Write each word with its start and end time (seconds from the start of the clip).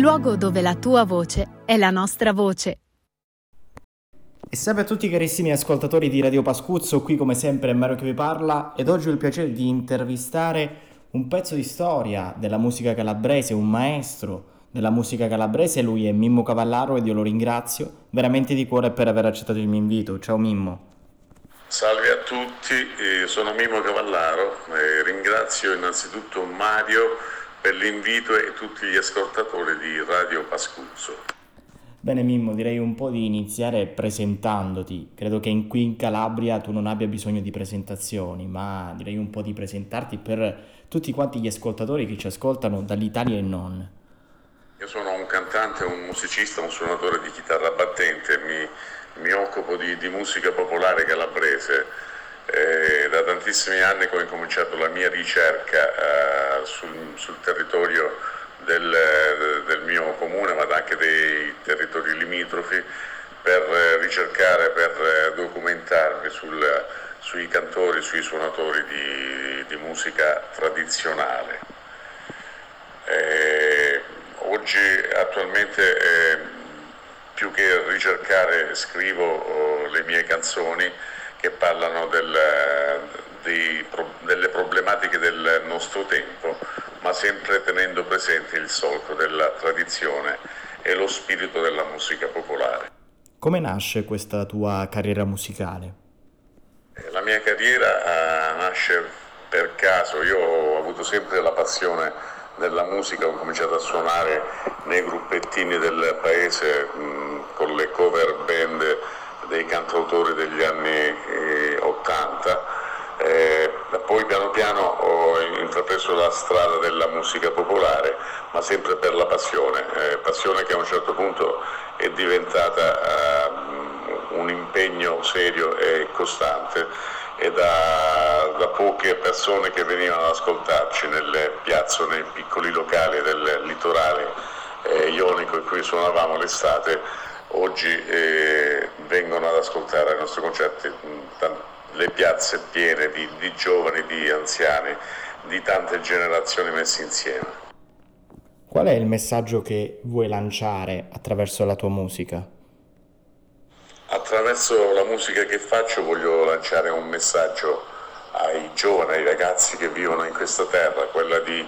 luogo 0.00 0.36
dove 0.36 0.60
la 0.60 0.74
tua 0.74 1.04
voce 1.04 1.62
è 1.64 1.76
la 1.76 1.90
nostra 1.90 2.32
voce. 2.32 2.78
E 4.50 4.56
salve 4.56 4.80
a 4.80 4.84
tutti 4.84 5.08
carissimi 5.08 5.52
ascoltatori 5.52 6.08
di 6.08 6.20
Radio 6.20 6.42
Pascuzzo, 6.42 7.00
qui 7.00 7.16
come 7.16 7.34
sempre 7.34 7.70
è 7.70 7.72
Mario 7.72 7.96
che 7.96 8.04
vi 8.04 8.12
parla 8.12 8.74
ed 8.76 8.88
oggi 8.88 9.08
ho 9.08 9.12
il 9.12 9.16
piacere 9.16 9.52
di 9.52 9.68
intervistare 9.68 10.88
un 11.12 11.28
pezzo 11.28 11.54
di 11.54 11.62
storia 11.62 12.34
della 12.36 12.58
musica 12.58 12.92
calabrese, 12.94 13.54
un 13.54 13.68
maestro 13.68 14.44
della 14.70 14.90
musica 14.90 15.28
calabrese, 15.28 15.82
lui 15.82 16.06
è 16.06 16.12
Mimmo 16.12 16.42
Cavallaro 16.42 16.96
ed 16.96 17.06
io 17.06 17.14
lo 17.14 17.22
ringrazio 17.22 18.06
veramente 18.10 18.54
di 18.54 18.66
cuore 18.66 18.90
per 18.90 19.08
aver 19.08 19.26
accettato 19.26 19.58
il 19.58 19.68
mio 19.68 19.78
invito. 19.78 20.18
Ciao 20.18 20.36
Mimmo. 20.36 20.88
Salve 21.66 22.10
a 22.10 22.16
tutti, 22.24 22.74
sono 23.26 23.54
Mimmo 23.54 23.80
Cavallaro 23.80 24.66
e 24.74 25.04
ringrazio 25.04 25.72
innanzitutto 25.72 26.44
Mario 26.44 27.16
per 27.60 27.74
l'invito 27.74 28.34
e 28.34 28.54
tutti 28.54 28.86
gli 28.86 28.96
ascoltatori 28.96 29.76
di 29.78 30.02
Radio 30.02 30.44
Pascuzzo. 30.44 31.38
Bene 32.02 32.22
Mimmo, 32.22 32.54
direi 32.54 32.78
un 32.78 32.94
po' 32.94 33.10
di 33.10 33.26
iniziare 33.26 33.86
presentandoti. 33.86 35.10
Credo 35.14 35.38
che 35.38 35.50
in 35.50 35.68
qui 35.68 35.82
in 35.82 35.96
Calabria 35.96 36.58
tu 36.58 36.72
non 36.72 36.86
abbia 36.86 37.06
bisogno 37.06 37.42
di 37.42 37.50
presentazioni, 37.50 38.46
ma 38.46 38.94
direi 38.96 39.18
un 39.18 39.28
po' 39.28 39.42
di 39.42 39.52
presentarti 39.52 40.16
per 40.16 40.86
tutti 40.88 41.12
quanti 41.12 41.40
gli 41.40 41.46
ascoltatori 41.46 42.06
che 42.06 42.16
ci 42.16 42.26
ascoltano 42.26 42.80
dall'Italia 42.80 43.36
e 43.36 43.42
non. 43.42 43.90
Io 44.78 44.86
sono 44.86 45.12
un 45.12 45.26
cantante, 45.26 45.84
un 45.84 46.06
musicista, 46.06 46.62
un 46.62 46.70
suonatore 46.70 47.20
di 47.20 47.30
chitarra 47.32 47.70
battente, 47.72 48.38
mi, 48.38 49.22
mi 49.22 49.32
occupo 49.32 49.76
di, 49.76 49.98
di, 49.98 50.08
musica 50.08 50.52
popolare 50.52 51.04
calabrese. 51.04 51.84
Eh, 52.46 53.08
da 53.10 53.22
tantissimi 53.22 53.78
anni 53.80 54.08
ho 54.10 54.20
incominciato 54.20 54.76
la 54.78 54.88
mia 54.88 55.10
ricerca 55.10 55.94
eh, 56.60 56.66
sul, 56.66 57.12
sul 57.16 57.40
territorio 57.40 58.18
del, 58.64 59.62
del, 59.66 59.82
mio 59.82 60.12
comune 60.14 60.52
ma 60.52 60.66
anche 60.74 60.96
dei 60.96 61.54
territori 61.64 62.16
limitrofi 62.18 62.82
per 63.42 63.62
ricercare, 64.00 64.70
per 64.70 65.32
documentarmi 65.34 66.28
sul, 66.28 66.86
sui 67.20 67.48
cantori, 67.48 68.02
sui 68.02 68.20
suonatori 68.20 68.84
di, 68.84 69.64
di 69.66 69.76
musica 69.76 70.42
tradizionale. 70.54 71.58
E 73.06 74.02
oggi 74.36 74.78
attualmente 75.14 75.98
eh, 75.98 76.38
più 77.34 77.50
che 77.50 77.82
ricercare 77.88 78.74
scrivo 78.74 79.24
oh, 79.24 79.86
le 79.86 80.02
mie 80.02 80.24
canzoni 80.24 80.92
che 81.40 81.50
parlano 81.50 82.06
del, 82.08 82.38
dei, 83.42 83.84
delle 84.20 84.48
problematiche 84.48 85.18
del 85.18 85.62
nostro 85.66 86.04
tempo 86.04 86.56
ma 87.00 87.12
sempre 87.12 87.62
tenendo 87.62 88.04
presente 88.04 88.56
il 88.56 88.68
solco 88.68 89.14
della 89.14 89.50
tradizione 89.58 90.38
e 90.82 90.94
lo 90.94 91.06
spirito 91.06 91.60
della 91.60 91.84
musica 91.84 92.26
popolare. 92.26 92.90
Come 93.38 93.58
nasce 93.58 94.04
questa 94.04 94.44
tua 94.44 94.86
carriera 94.90 95.24
musicale? 95.24 95.94
Eh, 96.94 97.10
la 97.10 97.22
mia 97.22 97.40
carriera 97.40 97.88
uh, 97.88 98.58
nasce 98.58 99.02
per 99.48 99.74
caso, 99.76 100.22
io 100.22 100.38
ho 100.38 100.78
avuto 100.78 101.02
sempre 101.02 101.40
la 101.40 101.52
passione 101.52 102.12
della 102.56 102.84
musica, 102.84 103.26
ho 103.26 103.32
cominciato 103.32 103.76
a 103.76 103.78
suonare 103.78 104.42
nei 104.84 105.02
gruppettini 105.02 105.78
del 105.78 106.18
paese 106.20 106.88
con 107.54 107.74
le 107.74 107.90
cover 107.90 108.44
band 108.44 108.98
dei 109.46 109.64
cantautori 109.66 110.34
degli 110.34 110.62
anni 110.62 110.88
eh, 110.88 111.78
80 111.80 112.88
eh, 113.22 113.70
poi 114.06 114.24
piano 114.24 114.48
piano 114.48 114.80
ho 114.80 115.38
intrapreso 115.60 116.14
la 116.14 116.30
strada 116.30 116.78
della 116.78 117.06
musica 117.08 117.50
popolare, 117.50 118.16
ma 118.52 118.62
sempre 118.62 118.96
per 118.96 119.14
la 119.14 119.26
passione, 119.26 119.84
eh, 119.94 120.16
passione 120.18 120.64
che 120.64 120.72
a 120.72 120.78
un 120.78 120.86
certo 120.86 121.12
punto 121.12 121.62
è 121.96 122.08
diventata 122.10 122.98
eh, 122.98 123.50
un 124.30 124.48
impegno 124.48 125.22
serio 125.22 125.76
e 125.76 126.08
costante 126.12 126.88
e 127.36 127.52
da, 127.52 128.54
da, 128.58 128.68
poche 128.68 129.14
persone 129.16 129.70
che 129.70 129.84
venivano 129.84 130.24
ad 130.24 130.30
ascoltarci 130.30 131.06
nelle 131.08 131.58
piazze, 131.62 132.06
nei 132.06 132.24
piccoli 132.32 132.70
locali 132.70 133.20
del 133.20 133.62
litorale 133.64 134.32
eh, 134.82 135.08
ionico 135.10 135.56
in 135.56 135.64
cui 135.64 135.82
suonavamo 135.82 136.38
l'estate, 136.38 137.00
oggi 137.52 137.88
eh, 137.88 138.88
vengono 139.08 139.48
ad 139.48 139.56
ascoltare 139.56 140.14
i 140.14 140.18
nostri 140.18 140.40
concerti 140.40 140.88
mh, 140.88 141.96
le 141.96 142.10
piazze 142.10 142.60
piene 142.70 143.10
di, 143.10 143.28
di 143.38 143.52
giovani, 143.56 144.04
di 144.06 144.30
anziani, 144.30 144.94
di 145.48 145.60
tante 145.62 146.00
generazioni 146.00 146.70
messe 146.70 147.02
insieme. 147.02 147.58
Qual 148.66 148.86
è 148.86 148.92
il 148.92 149.06
messaggio 149.06 149.62
che 149.62 149.98
vuoi 150.02 150.28
lanciare 150.28 151.06
attraverso 151.10 151.64
la 151.64 151.74
tua 151.74 151.88
musica? 151.88 152.46
Attraverso 154.06 154.92
la 154.92 155.04
musica 155.04 155.44
che 155.44 155.58
faccio 155.58 156.04
voglio 156.04 156.44
lanciare 156.44 156.88
un 156.90 157.08
messaggio 157.08 157.84
ai 158.32 158.70
giovani, 158.74 159.12
ai 159.12 159.24
ragazzi 159.24 159.76
che 159.76 159.88
vivono 159.88 160.24
in 160.24 160.32
questa 160.32 160.64
terra, 160.66 161.02
quella 161.04 161.40
di, 161.40 161.66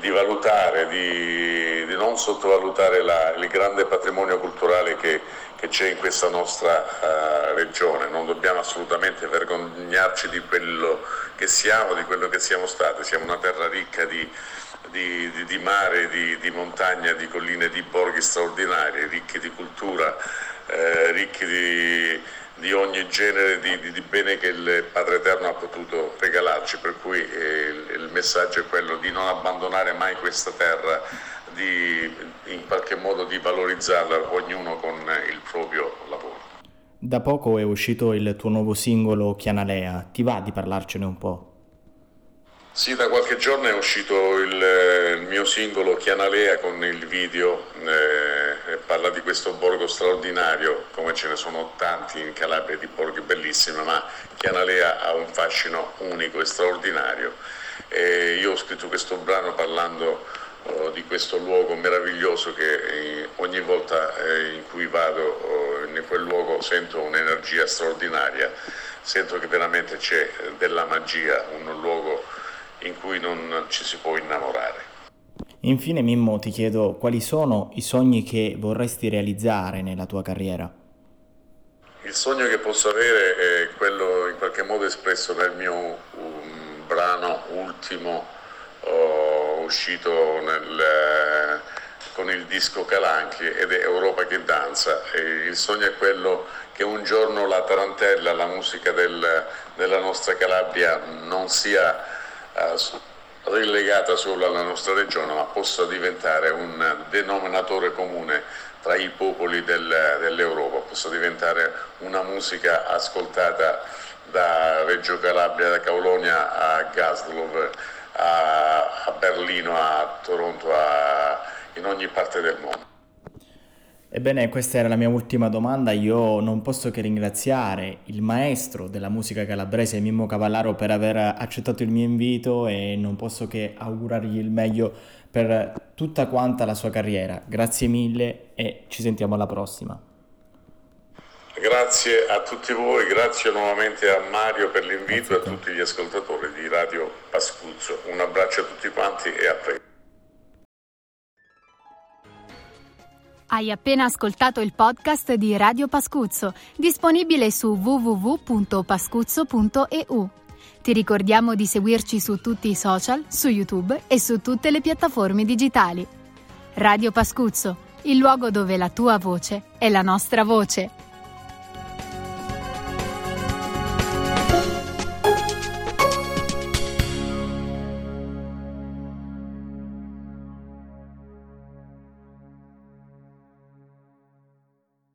di 0.00 0.08
valutare, 0.10 0.88
di, 0.88 1.86
di, 1.86 1.94
non 1.94 2.16
sottovalutare 2.18 3.02
la, 3.02 3.34
il 3.34 3.46
grande 3.48 3.84
patrimonio 3.84 4.38
culturale 4.38 4.96
che, 4.96 5.20
che 5.56 5.68
c'è 5.68 5.90
in 5.90 5.98
questa 5.98 6.28
nostra 6.28 6.84
uh, 7.00 7.54
regione. 7.56 8.08
Non 8.08 8.26
dobbiamo 8.26 8.60
assolutamente 8.60 9.26
vergognarci 9.26 10.28
di 10.28 10.40
quello 10.40 11.02
che 11.36 11.46
siamo, 11.46 11.94
di 11.94 12.04
quello 12.04 12.28
che 12.28 12.38
siamo 12.38 12.66
stati. 12.66 13.02
Siamo 13.04 13.24
una 13.24 13.38
terra 13.38 13.68
ricca 13.68 14.04
di, 14.04 14.28
di, 14.90 15.44
di, 15.44 15.58
mare, 15.58 16.08
di, 16.08 16.38
di, 16.38 16.50
montagna, 16.50 17.12
di 17.12 17.26
colline, 17.28 17.68
di 17.68 17.82
borghi 17.82 18.20
straordinari, 18.20 19.06
ricchi 19.06 19.38
di 19.38 19.50
cultura, 19.50 20.16
eh, 20.66 21.10
ricchi 21.12 21.44
di, 21.44 22.22
di 22.56 22.72
ogni 22.72 23.08
genere 23.08 23.60
di, 23.60 23.78
di, 23.80 23.92
di, 23.92 24.00
bene 24.00 24.38
che 24.38 24.48
il 24.48 24.84
Padre 24.92 25.16
Eterno 25.16 25.48
ha 25.48 25.54
potuto 25.54 26.14
regalarci, 26.18 26.78
per 26.78 26.94
cui 27.02 27.18
eh, 27.18 27.68
il, 27.68 28.00
il, 28.00 28.08
messaggio 28.12 28.60
è 28.60 28.66
quello 28.66 28.96
di 28.96 29.10
non 29.10 29.26
abbandonare 29.26 29.92
mai 29.92 30.14
questa 30.16 30.52
terra, 30.52 31.02
di 31.54 32.32
in 32.46 32.66
qualche 32.66 32.96
modo 32.96 33.24
di 33.24 33.38
valorizzarla 33.38 34.32
ognuno 34.32 34.76
con 34.76 34.94
il 35.30 35.40
proprio 35.50 35.96
lavoro. 36.08 36.36
Da 36.98 37.20
poco 37.20 37.58
è 37.58 37.62
uscito 37.62 38.12
il 38.12 38.34
tuo 38.36 38.50
nuovo 38.50 38.74
singolo 38.74 39.34
Chianalea, 39.34 40.08
ti 40.12 40.22
va 40.22 40.40
di 40.40 40.52
parlarcene 40.52 41.04
un 41.04 41.18
po'? 41.18 41.52
Sì, 42.72 42.96
da 42.96 43.08
qualche 43.08 43.36
giorno 43.36 43.68
è 43.68 43.72
uscito 43.72 44.38
il, 44.38 44.52
il 45.20 45.26
mio 45.28 45.44
singolo 45.44 45.96
Chianalea 45.96 46.58
con 46.58 46.82
il 46.82 47.06
video, 47.06 47.66
eh, 47.84 48.23
parla 48.86 49.10
di 49.10 49.20
questo 49.20 49.52
borgo 49.52 49.86
straordinario, 49.86 50.86
come 50.92 51.14
ce 51.14 51.28
ne 51.28 51.36
sono 51.36 51.72
tanti 51.76 52.20
in 52.20 52.32
Calabria 52.32 52.76
di 52.76 52.86
borghi 52.86 53.20
bellissimi, 53.20 53.82
ma 53.82 54.04
Chianalea 54.36 55.00
ha 55.00 55.14
un 55.14 55.26
fascino 55.28 55.94
unico 55.98 56.40
e 56.40 56.44
straordinario. 56.44 57.34
E 57.88 58.34
io 58.34 58.52
ho 58.52 58.56
scritto 58.56 58.88
questo 58.88 59.16
brano 59.16 59.54
parlando 59.54 60.24
oh, 60.64 60.90
di 60.90 61.04
questo 61.04 61.38
luogo 61.38 61.74
meraviglioso 61.74 62.52
che 62.54 62.74
eh, 62.74 63.28
ogni 63.36 63.60
volta 63.60 64.16
eh, 64.16 64.54
in 64.54 64.62
cui 64.68 64.86
vado 64.86 65.22
oh, 65.22 65.84
in 65.86 66.04
quel 66.06 66.22
luogo 66.22 66.60
sento 66.60 67.00
un'energia 67.00 67.66
straordinaria, 67.66 68.52
sento 69.00 69.38
che 69.38 69.46
veramente 69.46 69.96
c'è 69.96 70.30
della 70.58 70.84
magia, 70.84 71.46
un 71.52 71.80
luogo 71.80 72.24
in 72.80 72.98
cui 73.00 73.18
non 73.18 73.64
ci 73.68 73.84
si 73.84 73.96
può 73.96 74.16
innamorare. 74.16 74.93
Infine 75.60 76.02
Mimmo 76.02 76.38
ti 76.38 76.50
chiedo 76.50 76.94
quali 76.94 77.20
sono 77.20 77.70
i 77.74 77.80
sogni 77.80 78.22
che 78.22 78.54
vorresti 78.58 79.08
realizzare 79.08 79.82
nella 79.82 80.06
tua 80.06 80.22
carriera? 80.22 80.70
Il 82.02 82.14
sogno 82.14 82.46
che 82.48 82.58
posso 82.58 82.90
avere 82.90 83.36
è 83.36 83.68
quello 83.76 84.28
in 84.28 84.36
qualche 84.36 84.62
modo 84.62 84.84
espresso 84.84 85.34
nel 85.34 85.54
mio 85.56 85.72
um, 85.72 86.86
brano 86.86 87.44
ultimo 87.54 88.26
oh, 88.80 89.60
uscito 89.60 90.10
nel, 90.42 91.62
con 92.12 92.28
il 92.28 92.44
disco 92.44 92.84
Calanchi 92.84 93.46
ed 93.46 93.72
è 93.72 93.80
Europa 93.80 94.26
che 94.26 94.44
danza. 94.44 95.02
E 95.12 95.46
il 95.46 95.56
sogno 95.56 95.86
è 95.86 95.94
quello 95.96 96.46
che 96.72 96.84
un 96.84 97.04
giorno 97.04 97.46
la 97.46 97.62
tarantella, 97.62 98.34
la 98.34 98.46
musica 98.46 98.92
del, 98.92 99.46
della 99.76 99.98
nostra 99.98 100.36
Calabria 100.36 101.00
non 101.22 101.48
sia 101.48 102.04
eh, 102.52 102.78
relegata 103.44 104.16
solo 104.16 104.46
alla 104.46 104.62
nostra 104.62 104.94
regione, 104.94 105.32
ma 105.34 105.44
possa 105.44 105.84
diventare 105.84 106.50
un 106.50 107.04
denominatore 107.10 107.92
comune 107.92 108.42
tra 108.82 108.96
i 108.96 109.08
popoli 109.08 109.64
del, 109.64 110.18
dell'Europa, 110.20 110.78
possa 110.78 111.08
diventare 111.08 111.72
una 111.98 112.22
musica 112.22 112.86
ascoltata 112.86 113.82
da 114.30 114.84
Reggio 114.84 115.18
Calabria, 115.18 115.70
da 115.70 115.80
Caulonia 115.80 116.54
a 116.54 116.82
Gaslov, 116.92 117.70
a, 118.12 119.04
a 119.06 119.10
Berlino, 119.18 119.76
a 119.76 120.18
Toronto, 120.22 120.72
a, 120.72 121.40
in 121.74 121.86
ogni 121.86 122.08
parte 122.08 122.40
del 122.40 122.58
mondo. 122.60 122.93
Ebbene, 124.16 124.48
questa 124.48 124.78
era 124.78 124.86
la 124.86 124.94
mia 124.94 125.08
ultima 125.08 125.48
domanda. 125.48 125.90
Io 125.90 126.38
non 126.38 126.62
posso 126.62 126.92
che 126.92 127.00
ringraziare 127.00 127.98
il 128.04 128.22
maestro 128.22 128.86
della 128.86 129.08
musica 129.08 129.44
calabrese 129.44 129.98
Mimmo 129.98 130.26
Cavallaro 130.26 130.76
per 130.76 130.92
aver 130.92 131.16
accettato 131.16 131.82
il 131.82 131.90
mio 131.90 132.04
invito 132.04 132.68
e 132.68 132.94
non 132.96 133.16
posso 133.16 133.48
che 133.48 133.74
augurargli 133.76 134.38
il 134.38 134.52
meglio 134.52 134.92
per 135.28 135.90
tutta 135.96 136.28
quanta 136.28 136.64
la 136.64 136.74
sua 136.74 136.90
carriera. 136.90 137.42
Grazie 137.44 137.88
mille 137.88 138.50
e 138.54 138.84
ci 138.86 139.02
sentiamo 139.02 139.34
alla 139.34 139.46
prossima. 139.46 140.00
Grazie 141.60 142.28
a 142.28 142.40
tutti 142.42 142.72
voi, 142.72 143.08
grazie 143.08 143.50
nuovamente 143.50 144.08
a 144.08 144.20
Mario 144.30 144.70
per 144.70 144.86
l'invito 144.86 145.32
e 145.32 145.38
a 145.38 145.40
tutti 145.40 145.72
gli 145.72 145.80
ascoltatori 145.80 146.52
di 146.54 146.68
Radio 146.68 147.10
Pascuzzo. 147.30 148.02
Un 148.12 148.20
abbraccio 148.20 148.60
a 148.60 148.64
tutti 148.64 148.88
quanti 148.90 149.30
e 149.30 149.48
a 149.48 149.54
presto. 149.54 149.83
Hai 153.54 153.70
appena 153.70 154.02
ascoltato 154.02 154.60
il 154.60 154.72
podcast 154.72 155.34
di 155.34 155.56
Radio 155.56 155.86
Pascuzzo, 155.86 156.52
disponibile 156.74 157.52
su 157.52 157.68
www.pascuzzo.eu. 157.68 160.28
Ti 160.82 160.92
ricordiamo 160.92 161.54
di 161.54 161.64
seguirci 161.64 162.18
su 162.18 162.40
tutti 162.40 162.68
i 162.68 162.74
social, 162.74 163.22
su 163.28 163.46
YouTube 163.46 164.02
e 164.08 164.18
su 164.18 164.40
tutte 164.40 164.72
le 164.72 164.80
piattaforme 164.80 165.44
digitali. 165.44 166.04
Radio 166.74 167.12
Pascuzzo, 167.12 167.76
il 168.02 168.16
luogo 168.16 168.50
dove 168.50 168.76
la 168.76 168.88
tua 168.88 169.18
voce 169.18 169.62
è 169.78 169.88
la 169.88 170.02
nostra 170.02 170.42
voce. 170.42 171.03